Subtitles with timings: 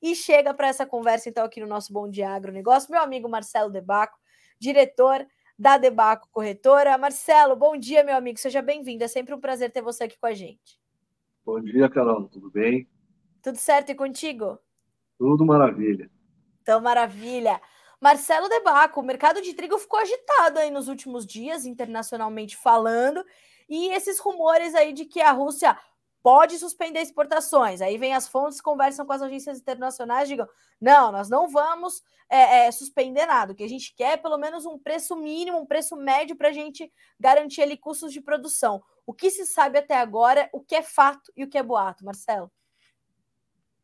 [0.00, 3.70] e chega para essa conversa, então, aqui no nosso Bom Dia Agronegócio, meu amigo Marcelo
[3.70, 4.18] Debaco,
[4.58, 5.26] diretor
[5.58, 6.96] da Debaco Corretora.
[6.96, 9.04] Marcelo, bom dia, meu amigo, seja bem-vindo.
[9.04, 10.80] É sempre um prazer ter você aqui com a gente.
[11.44, 12.88] Bom dia, Carol, tudo bem?
[13.42, 14.58] Tudo certo e contigo?
[15.18, 16.10] Tudo maravilha.
[16.62, 17.60] Então, maravilha.
[18.00, 23.22] Marcelo Debaco, o mercado de trigo ficou agitado aí nos últimos dias, internacionalmente falando,
[23.68, 25.76] e esses rumores aí de que a Rússia
[26.22, 27.80] pode suspender exportações.
[27.80, 30.48] Aí vem as fontes, conversam com as agências internacionais, digam:
[30.80, 33.52] não, nós não vamos é, é, suspender nada.
[33.52, 36.48] O que a gente quer é pelo menos um preço mínimo, um preço médio para
[36.48, 38.82] a gente garantir ali custos de produção.
[39.06, 42.04] O que se sabe até agora, o que é fato e o que é boato,
[42.04, 42.50] Marcelo?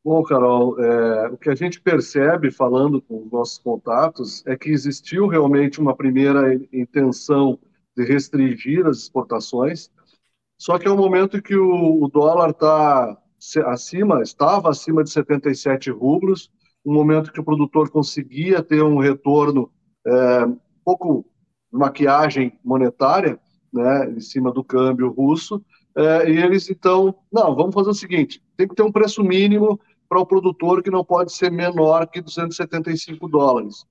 [0.04, 4.70] Bom, Carol, é, o que a gente percebe falando com os nossos contatos é que
[4.70, 7.58] existiu realmente uma primeira intenção
[7.96, 9.90] de restringir as exportações,
[10.58, 13.16] só que é um momento que o, dólar está
[13.66, 16.50] acima, estava acima de 77 rublos,
[16.84, 19.70] um momento que o produtor conseguia ter um retorno
[20.06, 21.26] é, um pouco
[21.70, 23.38] maquiagem monetária,
[23.72, 25.62] né, em cima do câmbio russo,
[25.94, 29.78] é, e eles então, não, vamos fazer o seguinte, tem que ter um preço mínimo
[30.08, 33.84] para o produtor que não pode ser menor que 275 dólares.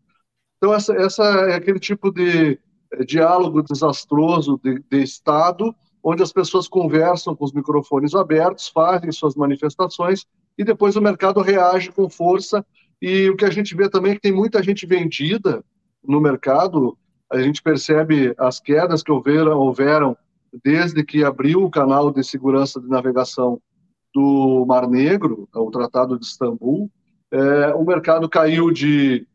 [0.58, 2.60] Então essa, essa é aquele tipo de
[2.94, 5.76] é, diálogo desastroso de, de Estado
[6.06, 11.42] onde as pessoas conversam com os microfones abertos, fazem suas manifestações e depois o mercado
[11.42, 12.64] reage com força.
[13.02, 15.66] E o que a gente vê também é que tem muita gente vendida
[16.08, 16.96] no mercado.
[17.32, 20.16] A gente percebe as quedas que houveram, houveram
[20.64, 23.60] desde que abriu o canal de segurança de navegação
[24.14, 26.90] do Mar Negro, é o Tratado de Istambul.
[27.32, 29.28] É, o mercado caiu de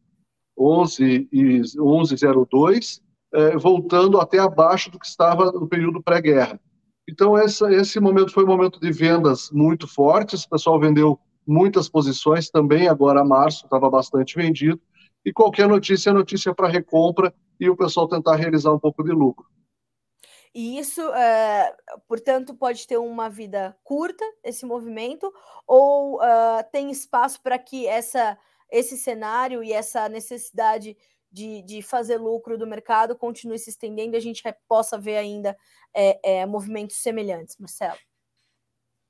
[0.56, 6.60] 11,02 11, eh, voltando até abaixo do que estava no período pré-guerra.
[7.08, 11.88] Então, essa, esse momento foi um momento de vendas muito fortes, o pessoal vendeu muitas
[11.88, 14.80] posições também, agora março estava bastante vendido,
[15.24, 19.10] e qualquer notícia é notícia para recompra e o pessoal tentar realizar um pouco de
[19.10, 19.46] lucro.
[20.54, 21.72] E isso, é,
[22.08, 25.32] portanto, pode ter uma vida curta, esse movimento,
[25.66, 28.36] ou eh, tem espaço para que essa,
[28.68, 30.96] esse cenário e essa necessidade
[31.30, 35.56] de, de fazer lucro do mercado continue se estendendo e a gente possa ver ainda
[35.94, 37.98] é, é, movimentos semelhantes, Marcelo?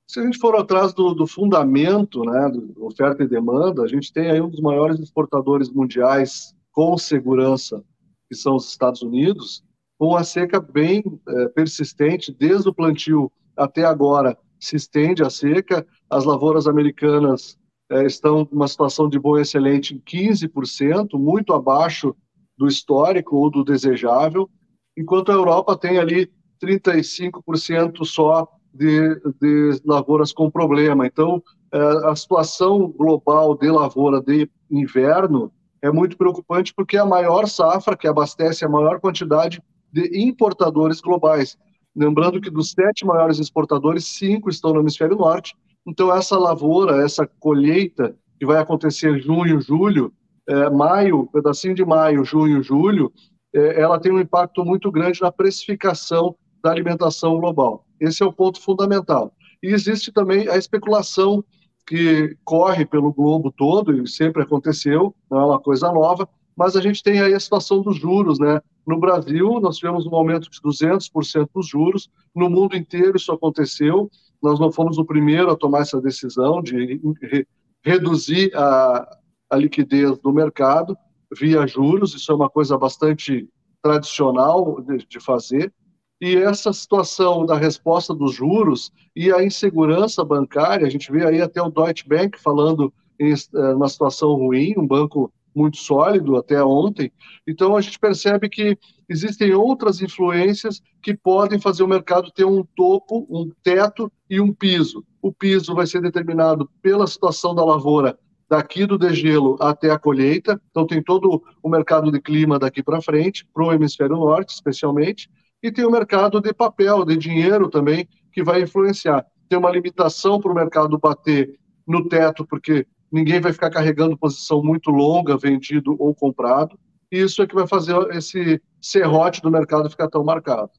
[0.09, 4.13] Se a gente for atrás do, do fundamento, né, do oferta e demanda, a gente
[4.13, 7.85] tem aí um dos maiores exportadores mundiais com segurança,
[8.29, 9.65] que são os Estados Unidos,
[9.97, 15.87] com a seca bem é, persistente, desde o plantio até agora, se estende a seca,
[16.09, 17.59] as lavouras americanas
[17.91, 22.15] é, estão numa situação de boa excelente em 15%, muito abaixo
[22.57, 24.49] do histórico ou do desejável,
[24.97, 26.31] enquanto a Europa tem ali
[26.63, 31.07] 35% só de, de lavouras com problema.
[31.07, 31.43] Então,
[31.73, 35.53] é, a situação global de lavoura de inverno
[35.83, 39.63] é muito preocupante porque é a maior safra que abastece a maior quantidade
[39.93, 41.57] de importadores globais.
[41.97, 47.27] Lembrando que dos sete maiores exportadores, cinco estão no hemisfério norte então, essa lavoura, essa
[47.27, 50.13] colheita que vai acontecer junho, julho,
[50.49, 53.13] é, maio, pedacinho de maio, junho, julho,
[53.55, 57.85] é, ela tem um impacto muito grande na precificação da alimentação global.
[57.99, 59.33] Esse é o ponto fundamental.
[59.63, 61.45] E existe também a especulação
[61.87, 66.81] que corre pelo globo todo, e sempre aconteceu, não é uma coisa nova, mas a
[66.81, 68.61] gente tem aí a situação dos juros, né?
[68.87, 74.11] No Brasil, nós tivemos um aumento de 200% dos juros, no mundo inteiro isso aconteceu,
[74.43, 77.47] nós não fomos o primeiro a tomar essa decisão de re
[77.83, 79.19] reduzir a,
[79.49, 80.95] a liquidez do mercado
[81.35, 83.49] via juros, isso é uma coisa bastante
[83.83, 85.73] tradicional de, de fazer,
[86.21, 91.41] e essa situação da resposta dos juros e a insegurança bancária, a gente vê aí
[91.41, 96.63] até o Deutsche Bank falando em eh, uma situação ruim, um banco muito sólido até
[96.63, 97.11] ontem.
[97.47, 98.79] Então a gente percebe que
[99.09, 104.55] existem outras influências que podem fazer o mercado ter um topo, um teto e um
[104.55, 105.05] piso.
[105.21, 108.17] O piso vai ser determinado pela situação da lavoura
[108.49, 110.61] daqui do degelo até a colheita.
[110.71, 115.29] Então tem todo o mercado de clima daqui para frente, para o hemisfério norte, especialmente,
[115.63, 119.27] e tem o mercado de papel, de dinheiro também, que vai influenciar.
[119.49, 124.63] Tem uma limitação para o mercado bater no teto, porque ninguém vai ficar carregando posição
[124.63, 126.79] muito longa, vendido ou comprado.
[127.11, 130.71] E isso é que vai fazer esse serrote do mercado ficar tão marcado.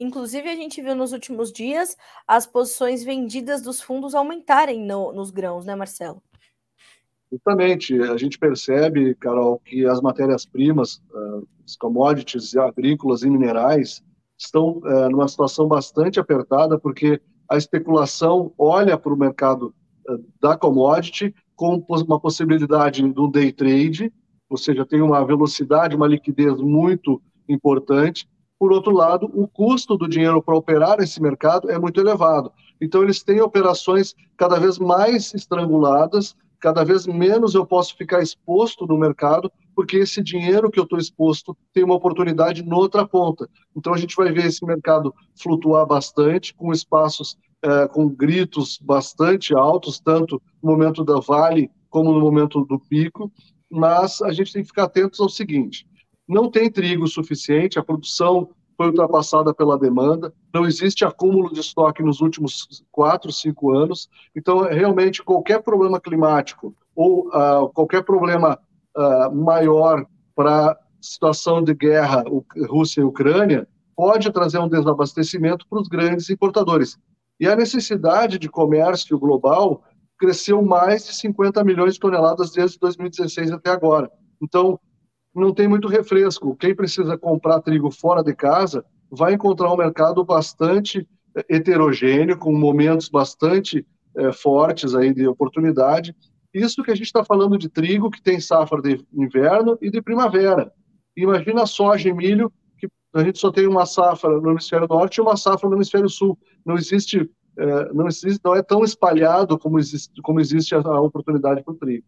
[0.00, 1.96] Inclusive, a gente viu nos últimos dias
[2.26, 6.22] as posições vendidas dos fundos aumentarem no, nos grãos, né, Marcelo?
[7.30, 8.00] Justamente.
[8.02, 11.46] A gente percebe, Carol, que as matérias-primas, uh,
[11.78, 14.02] commodities agrícolas e minerais,
[14.36, 19.74] estão uh, numa situação bastante apertada, porque a especulação olha para o mercado
[20.08, 24.12] uh, da commodity com uma possibilidade do day trade,
[24.48, 28.28] ou seja, tem uma velocidade, uma liquidez muito importante.
[28.58, 32.50] Por outro lado, o custo do dinheiro para operar esse mercado é muito elevado.
[32.80, 38.86] Então, eles têm operações cada vez mais estranguladas, cada vez menos eu posso ficar exposto
[38.86, 43.48] no mercado, porque esse dinheiro que eu estou exposto tem uma oportunidade noutra ponta.
[43.76, 49.54] Então, a gente vai ver esse mercado flutuar bastante, com espaços é, com gritos bastante
[49.54, 53.32] altos, tanto no momento da vale como no momento do pico,
[53.70, 55.86] mas a gente tem que ficar atentos ao seguinte:
[56.28, 62.02] não tem trigo suficiente, a produção foi ultrapassada pela demanda, não existe acúmulo de estoque
[62.02, 64.08] nos últimos quatro, cinco anos.
[64.36, 68.56] Então, realmente, qualquer problema climático ou uh, qualquer problema
[68.96, 72.22] uh, maior para situação de guerra
[72.68, 73.66] Rússia e Ucrânia
[73.96, 76.96] pode trazer um desabastecimento para os grandes importadores.
[77.40, 79.82] E a necessidade de comércio global
[80.16, 84.10] cresceu mais de 50 milhões de toneladas desde 2016 até agora.
[84.40, 84.78] Então,
[85.38, 86.56] não tem muito refresco.
[86.56, 91.06] Quem precisa comprar trigo fora de casa vai encontrar um mercado bastante
[91.36, 93.86] eh, heterogêneo, com momentos bastante
[94.16, 96.14] é, fortes aí de oportunidade.
[96.52, 100.02] Isso que a gente está falando de trigo, que tem safra de inverno e de
[100.02, 100.72] primavera.
[101.16, 105.20] Imagina soja e milho, que a gente só tem uma safra no hemisfério norte e
[105.20, 106.38] uma safra no hemisfério sul.
[106.64, 111.00] Não existe, é, não existe, não é tão espalhado como existe, como existe a, a
[111.00, 112.06] oportunidade para o trigo.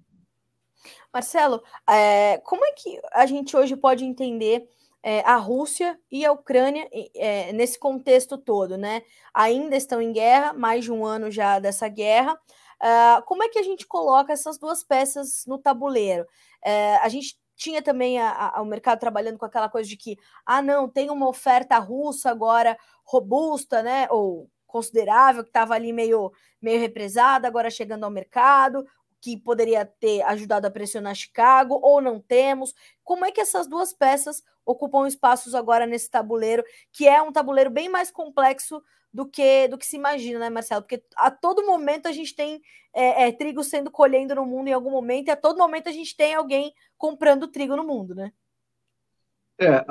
[1.12, 4.68] Marcelo, é, como é que a gente hoje pode entender
[5.02, 9.02] é, a Rússia e a Ucrânia é, nesse contexto todo, né?
[9.34, 12.34] Ainda estão em guerra, mais de um ano já dessa guerra.
[12.34, 16.26] Uh, como é que a gente coloca essas duas peças no tabuleiro?
[17.02, 20.16] A gente tinha também a, a, o mercado trabalhando com aquela coisa de que,
[20.46, 24.06] ah, não, tem uma oferta russa agora robusta, né?
[24.10, 28.86] Ou considerável, que estava ali meio, meio represada, agora chegando ao mercado
[29.20, 32.74] que poderia ter ajudado a pressionar Chicago, ou não temos?
[33.04, 37.70] Como é que essas duas peças ocupam espaços agora nesse tabuleiro, que é um tabuleiro
[37.70, 38.82] bem mais complexo
[39.12, 40.82] do que do que se imagina, né, Marcelo?
[40.82, 42.60] Porque a todo momento a gente tem
[42.92, 45.92] é, é, trigo sendo colhendo no mundo em algum momento, e a todo momento a
[45.92, 48.32] gente tem alguém comprando trigo no mundo, né?
[49.58, 49.84] É,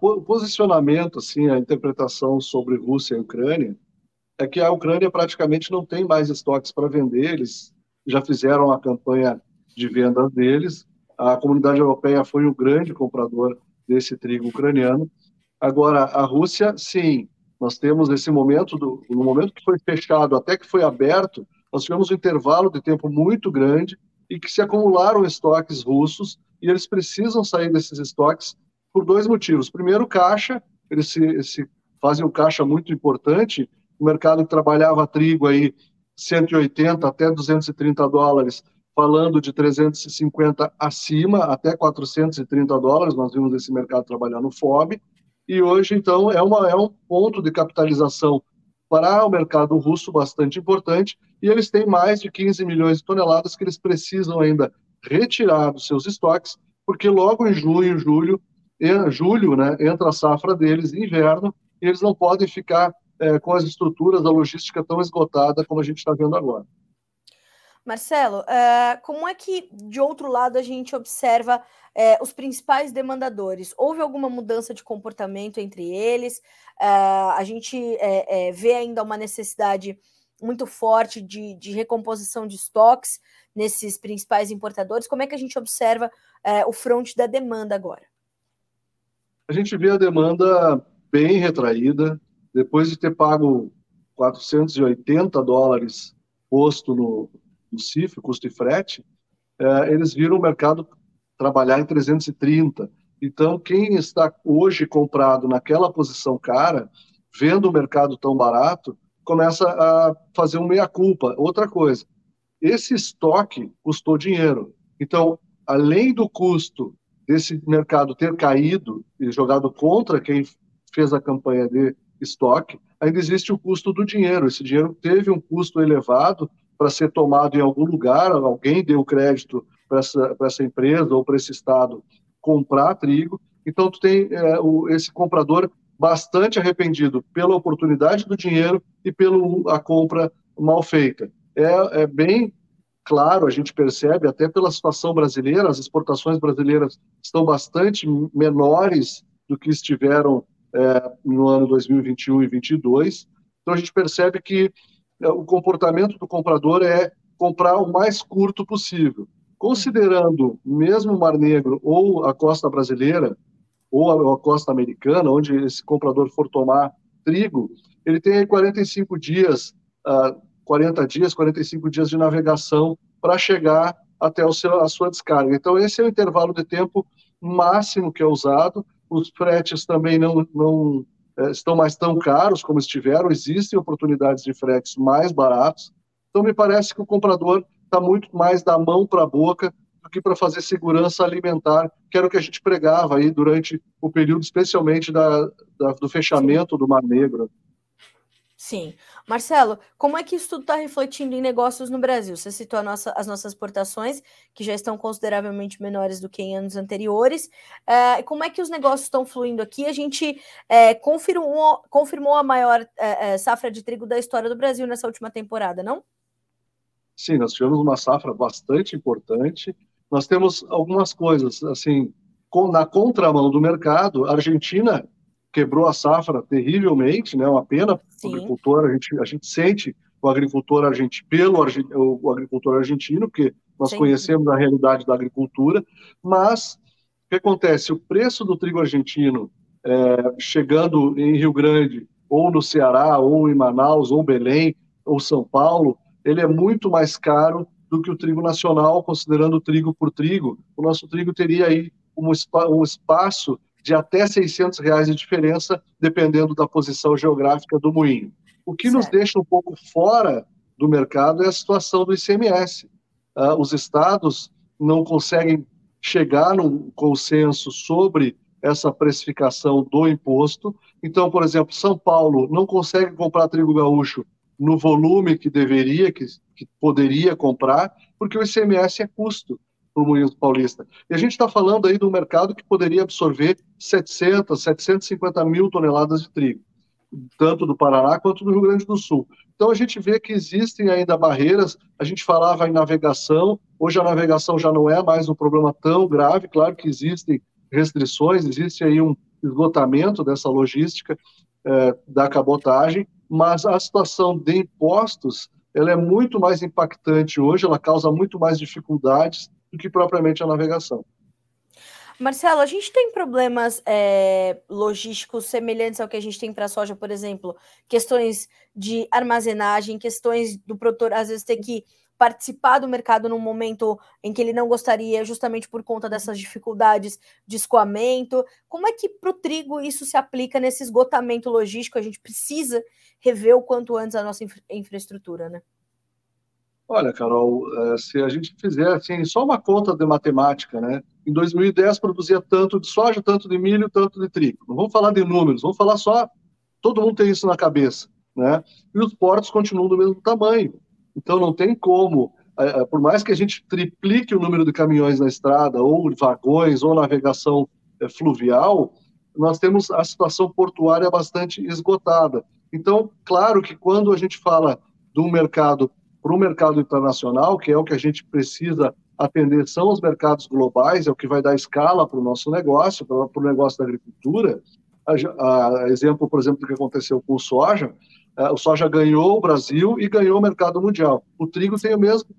[0.00, 3.76] o posicionamento, assim, a interpretação sobre Rússia e Ucrânia
[4.38, 7.73] é que a Ucrânia praticamente não tem mais estoques para vender, eles
[8.06, 9.40] já fizeram a campanha
[9.76, 10.86] de vendas deles.
[11.16, 15.10] A comunidade europeia foi o grande comprador desse trigo ucraniano.
[15.60, 17.28] Agora, a Rússia, sim,
[17.60, 21.84] nós temos esse momento, do, no momento que foi fechado até que foi aberto, nós
[21.84, 23.98] tivemos um intervalo de tempo muito grande
[24.28, 28.56] e que se acumularam estoques russos e eles precisam sair desses estoques
[28.92, 29.70] por dois motivos.
[29.70, 31.68] Primeiro, caixa, eles se, se
[32.00, 33.68] fazem um caixa muito importante,
[33.98, 35.74] o mercado que trabalhava trigo aí
[36.16, 38.62] 180 até 230 dólares,
[38.94, 43.14] falando de 350 acima até 430 dólares.
[43.14, 45.00] Nós vimos esse mercado trabalhar no FOB.
[45.46, 48.42] E hoje, então, é, uma, é um ponto de capitalização
[48.88, 51.18] para o mercado russo bastante importante.
[51.42, 54.72] E eles têm mais de 15 milhões de toneladas que eles precisam ainda
[55.02, 56.56] retirar dos seus estoques,
[56.86, 58.40] porque logo em junho, julho,
[59.10, 62.94] julho, né, entra a safra deles, inverno, e eles não podem ficar
[63.24, 66.66] é, com as estruturas da logística tão esgotada como a gente está vendo agora.
[67.84, 73.74] Marcelo, uh, como é que, de outro lado, a gente observa uh, os principais demandadores?
[73.76, 76.38] Houve alguma mudança de comportamento entre eles?
[76.80, 77.78] Uh, a gente
[78.54, 79.98] vê ainda uma necessidade
[80.42, 83.20] muito forte de, de, recomposição de estoques
[83.54, 85.06] nesses principais importadores.
[85.06, 86.10] Como é que a gente observa
[86.66, 88.02] o front da demanda agora?
[89.48, 92.20] A gente vê a demanda bem retraída,
[92.54, 93.72] depois de ter pago
[94.14, 96.14] 480 dólares
[96.48, 97.28] posto no,
[97.72, 99.04] no CIF, custo de frete,
[99.58, 100.86] é, eles viram o mercado
[101.36, 102.90] trabalhar em 330.
[103.20, 106.88] Então, quem está hoje comprado naquela posição cara,
[107.36, 111.34] vendo o mercado tão barato, começa a fazer um meia-culpa.
[111.36, 112.04] Outra coisa,
[112.60, 114.74] esse estoque custou dinheiro.
[115.00, 116.94] Então, além do custo
[117.26, 120.44] desse mercado ter caído e jogado contra quem
[120.92, 124.46] fez a campanha de estoque, ainda existe o custo do dinheiro.
[124.46, 129.64] Esse dinheiro teve um custo elevado para ser tomado em algum lugar, alguém deu crédito
[129.88, 132.02] para essa, essa empresa ou para esse estado
[132.40, 133.40] comprar trigo.
[133.66, 139.78] Então, tu tem é, o, esse comprador bastante arrependido pela oportunidade do dinheiro e pela
[139.78, 141.30] compra mal feita.
[141.56, 142.52] É, é bem
[143.04, 149.58] claro, a gente percebe, até pela situação brasileira, as exportações brasileiras estão bastante menores do
[149.58, 153.28] que estiveram é, no ano 2021 e 2022.
[153.62, 154.72] Então a gente percebe que
[155.22, 159.28] é, o comportamento do comprador é comprar o mais curto possível.
[159.58, 163.36] Considerando mesmo o Mar Negro ou a costa brasileira,
[163.90, 166.92] ou a, costa americana, onde esse comprador for tomar
[167.24, 167.70] trigo,
[168.04, 169.72] ele tem 45 dias,
[170.06, 175.54] uh, 40 dias, 45 dias de navegação para chegar até o seu, a sua descarga.
[175.54, 177.06] Então, esse é o intervalo de tempo
[177.40, 178.84] máximo que é usado.
[179.14, 181.06] Os fretes também não, não
[181.38, 185.92] é, estão mais tão caros como estiveram, existem oportunidades de fretes mais baratos.
[186.30, 190.10] Então, me parece que o comprador está muito mais da mão para a boca do
[190.10, 194.10] que para fazer segurança alimentar, que era o que a gente pregava aí durante o
[194.10, 197.48] período, especialmente da, da do fechamento do Mar Negro.
[198.66, 198.94] Sim.
[199.28, 202.34] Marcelo, como é que isso tudo está refletindo em negócios no Brasil?
[202.34, 204.22] Você citou nossa, as nossas exportações,
[204.54, 207.50] que já estão consideravelmente menores do que em anos anteriores.
[207.86, 209.84] É, como é que os negócios estão fluindo aqui?
[209.84, 214.86] A gente é, confirmou, confirmou a maior é, safra de trigo da história do Brasil
[214.86, 216.02] nessa última temporada, não?
[217.14, 219.76] Sim, nós tivemos uma safra bastante importante.
[220.10, 222.14] Nós temos algumas coisas, assim,
[222.48, 225.06] com, na contramão do mercado, a Argentina
[225.54, 227.46] quebrou a safra terrivelmente, né?
[227.46, 228.86] Uma pena para o agricultor.
[228.86, 233.98] A gente, a gente sente o agricultor argentino pelo o agricultor argentino, porque nós Sim.
[233.98, 235.82] conhecemos a realidade da agricultura.
[236.20, 236.78] Mas o
[237.30, 237.92] que acontece?
[237.92, 239.48] O preço do trigo argentino
[239.86, 245.44] é, chegando em Rio Grande, ou no Ceará, ou em Manaus, ou Belém, ou São
[245.44, 250.10] Paulo, ele é muito mais caro do que o trigo nacional, considerando o trigo por
[250.10, 250.58] trigo.
[250.76, 252.30] O nosso trigo teria aí um,
[252.70, 258.32] um espaço de até 600 reais de diferença, dependendo da posição geográfica do moinho.
[258.64, 258.96] O que certo.
[258.96, 260.46] nos deixa um pouco fora
[260.78, 262.88] do mercado é a situação do ICMS.
[263.36, 264.50] Uh, os estados
[264.80, 265.66] não conseguem
[266.00, 270.74] chegar num consenso sobre essa precificação do imposto.
[271.02, 274.24] Então, por exemplo, São Paulo não consegue comprar trigo gaúcho
[274.58, 276.24] no volume que deveria, que,
[276.56, 279.60] que poderia comprar, porque o ICMS é custo
[279.94, 280.86] para o Moinhos Paulista.
[281.08, 285.70] E a gente está falando aí de um mercado que poderia absorver 700, 750 mil
[285.70, 286.60] toneladas de trigo,
[287.38, 289.26] tanto do Paraná quanto do Rio Grande do Sul.
[289.54, 294.04] Então a gente vê que existem ainda barreiras, a gente falava em navegação, hoje a
[294.04, 299.00] navegação já não é mais um problema tão grave, claro que existem restrições, existe aí
[299.00, 301.16] um esgotamento dessa logística
[301.64, 307.78] é, da cabotagem, mas a situação de impostos ela é muito mais impactante hoje, ela
[307.78, 311.04] causa muito mais dificuldades do que propriamente a navegação.
[312.18, 316.68] Marcelo, a gente tem problemas é, logísticos semelhantes ao que a gente tem para a
[316.68, 317.56] soja, por exemplo,
[317.88, 321.84] questões de armazenagem, questões do produtor às vezes ter que
[322.16, 327.18] participar do mercado num momento em que ele não gostaria, justamente por conta dessas dificuldades
[327.44, 328.44] de escoamento.
[328.68, 331.98] Como é que para o trigo isso se aplica nesse esgotamento logístico?
[331.98, 332.80] A gente precisa
[333.18, 335.60] rever o quanto antes a nossa infra infraestrutura, né?
[336.86, 341.02] Olha, Carol, eh, se a gente fizer assim, só uma conta de matemática, né?
[341.26, 344.58] Em 2010 produzia tanto de soja, tanto de milho, tanto de trigo.
[344.68, 346.28] Não vamos falar de números, vamos falar só.
[346.82, 348.62] Todo mundo tem isso na cabeça, né?
[348.94, 350.74] E os portos continuam do mesmo tamanho.
[351.16, 354.72] Então não tem como, eh, eh, por mais que a gente triplique o número de
[354.72, 357.66] caminhões na estrada, ou vagões, ou navegação
[358.18, 358.92] fluvial,
[359.34, 362.44] nós temos a situação portuária bastante esgotada.
[362.70, 364.78] Então, claro que quando a gente fala
[365.14, 365.90] de um mercado
[366.24, 370.46] para o mercado internacional, que é o que a gente precisa atender, são os mercados
[370.46, 373.84] globais, é o que vai dar escala para o nosso negócio, para o negócio da
[373.84, 374.62] agricultura.
[375.06, 377.94] A, a, exemplo, por exemplo, do que aconteceu com o soja,
[378.38, 381.22] a, é, o soja ganhou o Brasil e ganhou o mercado mundial.
[381.38, 382.30] O trigo tem o mesmo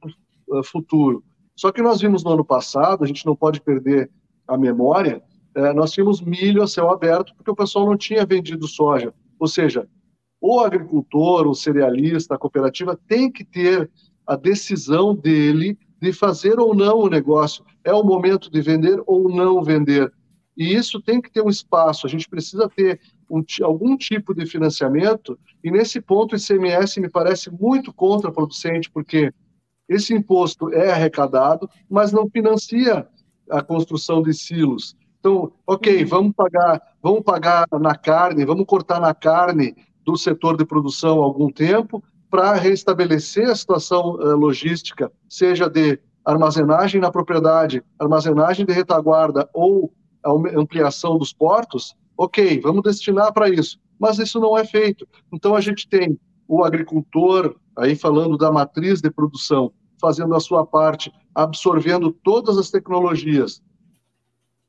[0.50, 1.24] uh, futuro.
[1.56, 4.10] Só que nós vimos no ano passado, a gente não pode perder
[4.48, 5.22] a memória,
[5.56, 9.14] uh, nós tínhamos milho a céu aberto porque o pessoal não tinha vendido soja.
[9.40, 9.88] Ou seja,
[10.48, 13.90] o agricultor, o cerealista, a cooperativa tem que ter
[14.28, 17.66] a decisão dele de fazer ou não o negócio.
[17.84, 20.14] É o momento de vender ou não vender.
[20.56, 22.06] E isso tem que ter um espaço.
[22.06, 25.36] A gente precisa ter um, algum tipo de financiamento.
[25.64, 29.34] E nesse ponto, o ICMS me parece muito contraproducente, porque
[29.90, 33.08] esse imposto é arrecadado, mas não financia
[33.50, 34.96] a construção de silos.
[35.20, 36.08] Então, ok, uhum.
[36.08, 41.26] vamos pagar, vamos pagar na carne, vamos cortar na carne do setor de produção há
[41.26, 48.74] algum tempo para restabelecer a situação uh, logística, seja de armazenagem na propriedade, armazenagem de
[48.74, 49.94] retaguarda ou
[50.56, 53.80] ampliação dos portos, ok, vamos destinar para isso.
[54.00, 55.08] Mas isso não é feito.
[55.32, 59.72] Então a gente tem o agricultor, aí falando da matriz de produção,
[60.02, 63.62] fazendo a sua parte, absorvendo todas as tecnologias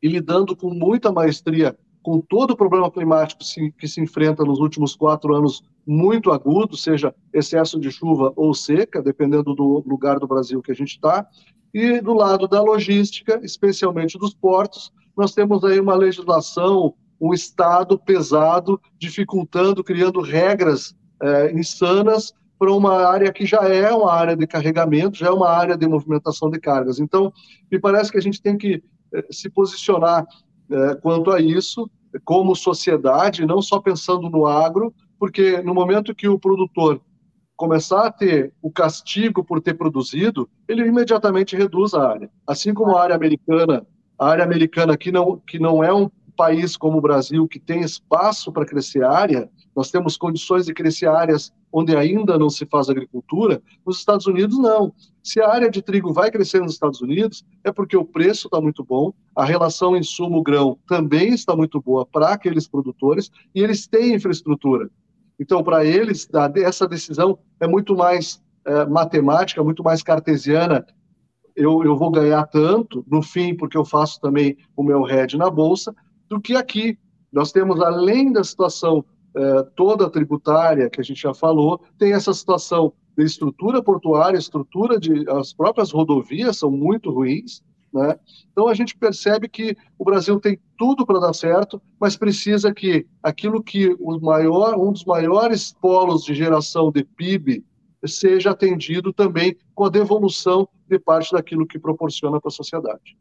[0.03, 1.77] e lidando com muita maestria
[2.07, 3.43] com todo o problema climático
[3.77, 9.03] que se enfrenta nos últimos quatro anos muito agudo, seja excesso de chuva ou seca,
[9.03, 11.27] dependendo do lugar do Brasil que a gente está.
[11.75, 17.99] E do lado da logística, especialmente dos portos, nós temos aí uma legislação, um Estado
[17.99, 24.47] pesado, dificultando, criando regras é, insanas para uma área que já é uma área de
[24.47, 27.01] carregamento, já é uma área de movimentação de cargas.
[27.01, 27.33] Então,
[27.69, 28.81] me parece que a gente tem que
[29.13, 30.25] é, se posicionar
[30.71, 31.91] é, quanto a isso,
[32.25, 37.01] como sociedade, não só pensando no agro, porque no momento que o produtor
[37.57, 42.31] começar a ter o castigo por ter produzido, ele imediatamente reduz a área.
[42.47, 43.87] Assim como a área americana,
[44.19, 47.81] a área americana que não, que não é um país como o Brasil, que tem
[47.81, 52.89] espaço para crescer área, nós temos condições de crescer áreas onde ainda não se faz
[52.89, 54.95] agricultura, nos Estados Unidos não.
[55.23, 58.59] Se a área de trigo vai crescer nos Estados Unidos, é porque o preço está
[58.59, 64.15] muito bom, a relação insumo-grão também está muito boa para aqueles produtores e eles têm
[64.15, 64.89] infraestrutura.
[65.39, 70.87] Então, para eles, essa decisão é muito mais é, matemática, muito mais cartesiana.
[71.55, 75.51] Eu, eu vou ganhar tanto, no fim, porque eu faço também o meu RED na
[75.51, 75.95] Bolsa,
[76.31, 76.99] do que aqui.
[77.31, 79.05] Nós temos, além da situação
[79.37, 84.99] é, toda tributária que a gente já falou, tem essa situação de estrutura portuária, estrutura
[84.99, 85.29] de.
[85.31, 87.63] as próprias rodovias são muito ruins.
[87.93, 88.19] Né?
[88.51, 93.07] Então a gente percebe que o Brasil tem tudo para dar certo, mas precisa que
[93.23, 97.65] aquilo que o maior, um dos maiores polos de geração de PIB
[98.05, 103.17] seja atendido também com a devolução de parte daquilo que proporciona para a sociedade.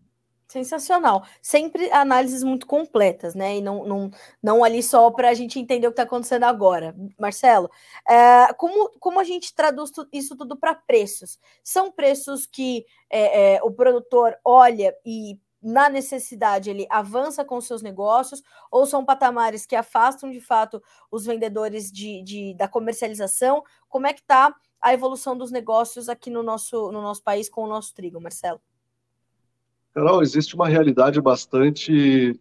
[0.55, 1.25] Sensacional.
[1.41, 3.57] Sempre análises muito completas, né?
[3.57, 6.95] E não, não, não ali só para a gente entender o que está acontecendo agora.
[7.19, 7.69] Marcelo,
[8.07, 11.37] é, como, como a gente traduz isso tudo para preços?
[11.61, 17.81] São preços que é, é, o produtor olha e, na necessidade, ele avança com seus
[17.81, 20.81] negócios, ou são patamares que afastam de fato
[21.11, 23.61] os vendedores de, de da comercialização?
[23.89, 27.63] Como é que está a evolução dos negócios aqui no nosso, no nosso país com
[27.63, 28.61] o nosso trigo, Marcelo?
[29.95, 32.37] Carol, existe uma realidade bastante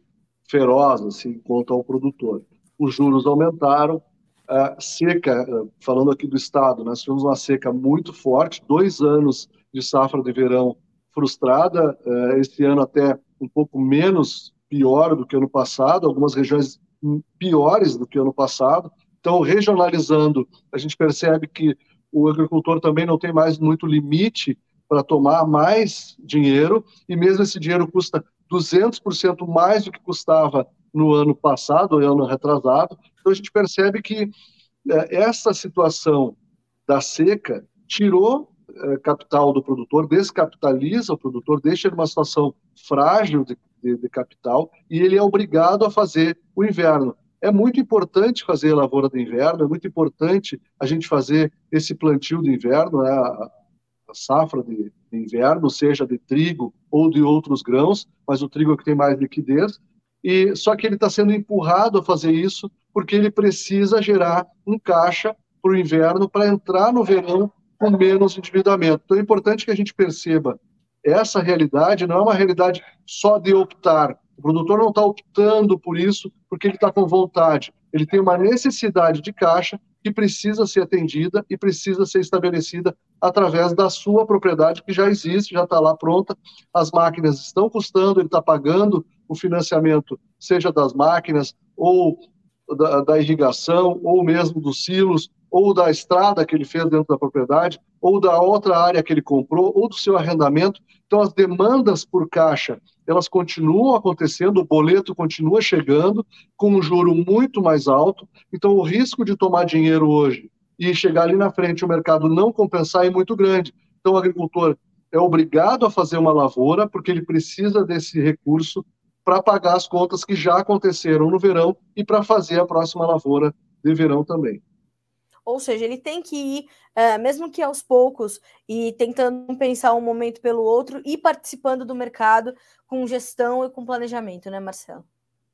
[0.50, 2.42] feroz assim, quanto ao produtor.
[2.76, 4.02] Os juros aumentaram,
[4.48, 5.46] a seca,
[5.80, 10.32] falando aqui do estado, nós tivemos uma seca muito forte, dois anos de safra de
[10.32, 10.76] verão
[11.12, 16.80] frustrada, eh, esse ano até um pouco menos pior do que ano passado, algumas regiões
[17.38, 18.90] piores do que ano passado.
[19.20, 21.76] Então, regionalizando, a gente percebe que
[22.10, 27.58] o agricultor também não tem mais muito limite para tomar mais dinheiro, e mesmo esse
[27.58, 32.96] dinheiro custa 200% mais do que custava no ano passado, ou ano retrasado.
[33.20, 34.30] Então a gente percebe que
[34.90, 36.36] é, essa situação
[36.86, 42.54] da seca tirou é, capital do produtor, descapitaliza o produtor, deixa ele numa situação
[42.86, 47.16] frágil de, de, de, capital e ele é obrigado a fazer o inverno.
[47.40, 51.94] É muito importante fazer a lavoura de inverno, é muito importante a gente fazer esse
[51.94, 53.10] plantio de inverno, né?
[54.14, 58.76] Safra de, de, inverno, seja de trigo ou de outros grãos, mas o trigo é
[58.76, 59.80] que tem mais liquidez.
[60.22, 64.78] E só que ele está sendo empurrado a fazer isso porque ele precisa gerar um
[64.78, 69.02] caixa para o inverno para entrar no verão com menos endividamento.
[69.04, 70.58] Então é importante que a gente perceba
[71.04, 74.18] essa realidade não é uma realidade só de optar.
[74.36, 77.72] O produtor não está optando por isso porque ele está com vontade.
[77.92, 83.72] Ele tem uma necessidade de caixa que precisa ser atendida e precisa ser estabelecida através
[83.72, 86.36] da sua propriedade, que já existe, já está lá pronta.
[86.74, 92.18] As máquinas estão custando, ele está pagando o financiamento, seja das máquinas, ou
[92.76, 97.16] da, da, irrigação, ou mesmo dos silos, ou da estrada que ele fez dentro da
[97.16, 100.80] propriedade, ou da outra área que ele comprou, ou do seu arrendamento.
[101.06, 107.14] Então, as demandas por caixa, elas continuam acontecendo, o boleto continua chegando, com um juro
[107.14, 108.28] muito mais alto.
[108.52, 112.52] Então, o risco de tomar dinheiro hoje e chegar ali na frente o mercado não
[112.52, 113.72] compensar é muito grande.
[114.00, 114.76] Então, o agricultor
[115.12, 118.84] é obrigado a fazer uma lavoura porque ele precisa desse recurso
[119.24, 123.54] para pagar as contas que já aconteceram no verão e para fazer a próxima lavoura
[123.84, 124.60] de verão também.
[125.44, 130.00] Ou seja, ele tem que ir, é, mesmo que aos poucos, e tentando pensar um
[130.00, 132.54] momento pelo outro e participando do mercado
[132.86, 135.04] com gestão e com planejamento, né, Marcelo?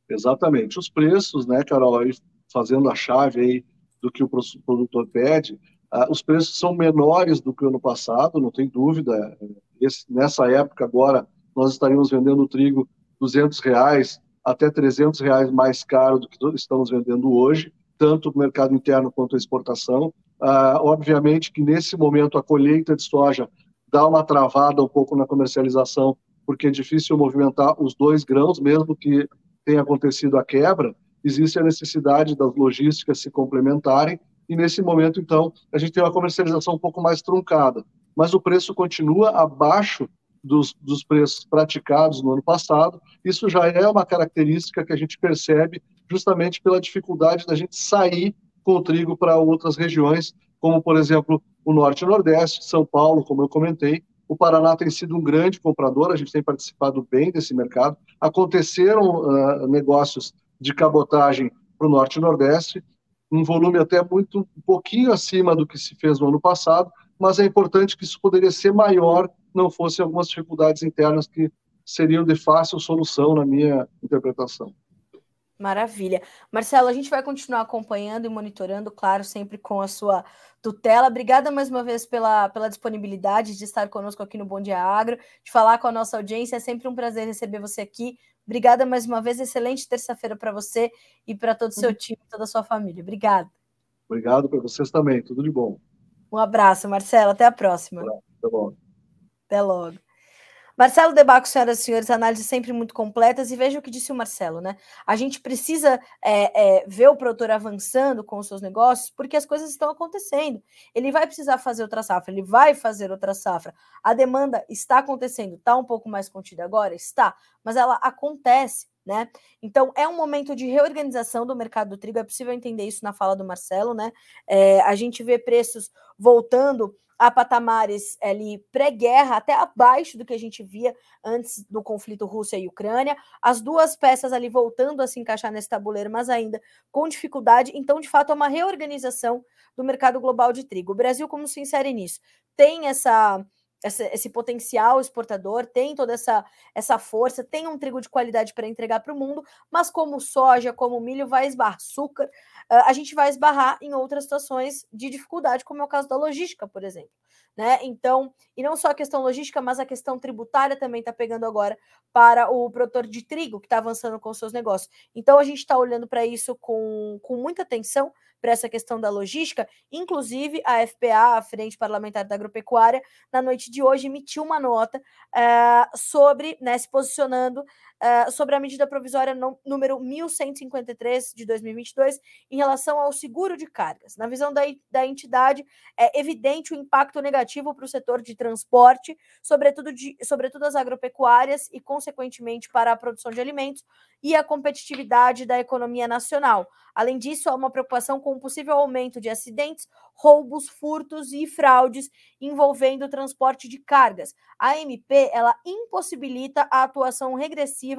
[0.09, 0.79] Exatamente.
[0.79, 2.12] Os preços, né, Carol, aí
[2.53, 3.64] fazendo a chave aí
[4.03, 5.55] do que o produtor pede,
[5.92, 9.37] uh, os preços são menores do que o ano passado, não tem dúvida.
[9.81, 12.88] Esse, nessa época agora, nós estaríamos vendendo trigo
[13.20, 18.74] 200 reais até 300 reais mais caro do que estamos vendendo hoje, tanto o mercado
[18.74, 20.06] interno quanto a exportação.
[20.40, 23.46] Uh, obviamente que nesse momento a colheita de soja
[23.92, 28.96] dá uma travada um pouco na comercialização, porque é difícil movimentar os dois grãos, mesmo
[28.96, 29.28] que
[29.66, 35.52] tem acontecido a quebra, existe a necessidade das logísticas se complementarem, e nesse momento, então,
[35.70, 37.84] a gente tem uma comercialização um pouco mais truncada.
[38.16, 40.08] Mas o preço continua abaixo
[40.42, 43.00] dos, dos preços praticados no ano passado.
[43.24, 48.35] Isso já é uma característica que a gente percebe justamente pela dificuldade da gente sair
[48.62, 53.25] com o trigo para outras regiões, como, por exemplo, o Norte e Nordeste, São Paulo,
[53.25, 54.03] como eu comentei.
[54.29, 57.96] O Paraná tem sido um grande comprador, a gente tem participado bem desse mercado.
[58.20, 62.85] Aconteceram uh, negócios de cabotagem para o Norte e Nordeste,
[63.33, 67.38] um volume até muito um pouquinho acima do que se fez no ano passado, mas
[67.38, 71.51] é importante que isso poderia ser maior, não fosse algumas dificuldades internas que
[71.85, 74.75] seriam de fácil solução na minha interpretação.
[75.61, 76.23] Maravilha.
[76.51, 80.25] Marcelo, a gente vai continuar acompanhando e monitorando, claro, sempre com a sua
[80.62, 81.07] tutela.
[81.07, 85.18] Obrigada mais uma vez pela, pela disponibilidade de estar conosco aqui no Bom Dia Agro,
[85.44, 86.57] de falar com a nossa audiência.
[86.57, 88.16] É sempre um prazer receber você aqui.
[88.46, 89.38] Obrigada mais uma vez.
[89.38, 90.90] Excelente terça-feira para você
[91.27, 93.03] e para todo o seu time, toda a sua família.
[93.03, 93.51] Obrigada.
[94.09, 95.23] Obrigado para vocês também.
[95.23, 95.79] Tudo de bom.
[96.33, 97.33] Um abraço, Marcelo.
[97.33, 98.01] Até a próxima.
[98.01, 98.77] Até logo.
[99.46, 100.10] Até logo.
[100.81, 104.14] Marcelo Debaco, senhoras e senhores, análises sempre muito completas, e veja o que disse o
[104.14, 104.79] Marcelo, né?
[105.07, 109.45] A gente precisa é, é, ver o produtor avançando com os seus negócios, porque as
[109.45, 110.62] coisas estão acontecendo.
[110.95, 113.75] Ele vai precisar fazer outra safra, ele vai fazer outra safra.
[114.03, 116.95] A demanda está acontecendo, está um pouco mais contida agora?
[116.95, 118.88] Está, mas ela acontece.
[119.05, 119.29] Né?
[119.62, 123.12] Então é um momento de reorganização do mercado do trigo, é possível entender isso na
[123.12, 124.12] fala do Marcelo, né?
[124.47, 130.38] É, a gente vê preços voltando a patamares ali pré-guerra, até abaixo do que a
[130.38, 133.14] gente via antes do conflito Rússia e Ucrânia.
[133.42, 136.59] As duas peças ali voltando a se encaixar nesse tabuleiro, mas ainda
[136.90, 137.72] com dificuldade.
[137.74, 139.44] Então, de fato, é uma reorganização
[139.76, 140.92] do mercado global de trigo.
[140.92, 142.20] O Brasil, como se insere nisso?
[142.56, 143.44] Tem essa
[143.83, 148.66] essa, esse potencial exportador, tem toda essa, essa força, tem um trigo de qualidade para
[148.66, 153.14] entregar para o mundo, mas como soja, como milho, vai esbarrar açúcar, uh, a gente
[153.14, 157.11] vai esbarrar em outras situações de dificuldade, como é o caso da logística, por exemplo.
[157.57, 157.79] Né?
[157.83, 161.77] Então, e não só a questão logística, mas a questão tributária também está pegando agora
[162.12, 164.90] para o produtor de trigo que está avançando com seus negócios.
[165.14, 169.11] Então, a gente está olhando para isso com, com muita atenção, para essa questão da
[169.11, 169.69] logística.
[169.93, 174.98] Inclusive, a FPA, a Frente Parlamentar da Agropecuária, na noite de hoje emitiu uma nota
[174.98, 177.64] uh, sobre, né, se posicionando
[178.02, 182.18] uh, sobre a medida provisória no, número 1153 de 2022
[182.50, 184.16] em relação ao seguro de cargas.
[184.16, 185.64] Na visão da, da entidade,
[185.96, 191.68] é evidente o impacto negativo para o setor de transporte, sobretudo, de, sobretudo as agropecuárias
[191.72, 193.84] e, consequentemente, para a produção de alimentos
[194.22, 196.66] e a competitividade da economia nacional.
[196.94, 202.10] Além disso, há uma preocupação com o possível aumento de acidentes, roubos, furtos e fraudes
[202.40, 204.34] envolvendo o transporte de cargas.
[204.58, 207.89] A MP ela impossibilita a atuação regressiva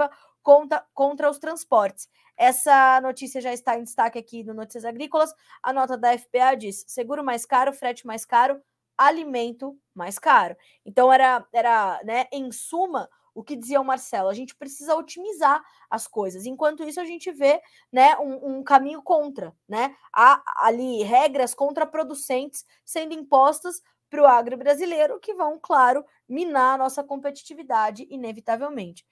[0.42, 2.08] contra, contra os transportes.
[2.38, 5.34] Essa notícia já está em destaque aqui no Notícias Agrícolas.
[5.62, 8.62] A nota da FPA diz: seguro mais caro, frete mais caro,
[8.98, 10.56] alimento mais caro.
[10.86, 15.64] Então era, era né, em suma, o que dizia o Marcelo, a gente precisa otimizar
[15.90, 16.46] as coisas.
[16.46, 19.54] Enquanto isso, a gente vê né, um, um caminho contra.
[19.68, 19.96] Né?
[20.14, 26.78] Há ali regras contraproducentes sendo impostas para o agro brasileiro que vão, claro, minar a
[26.78, 29.06] nossa competitividade, inevitavelmente.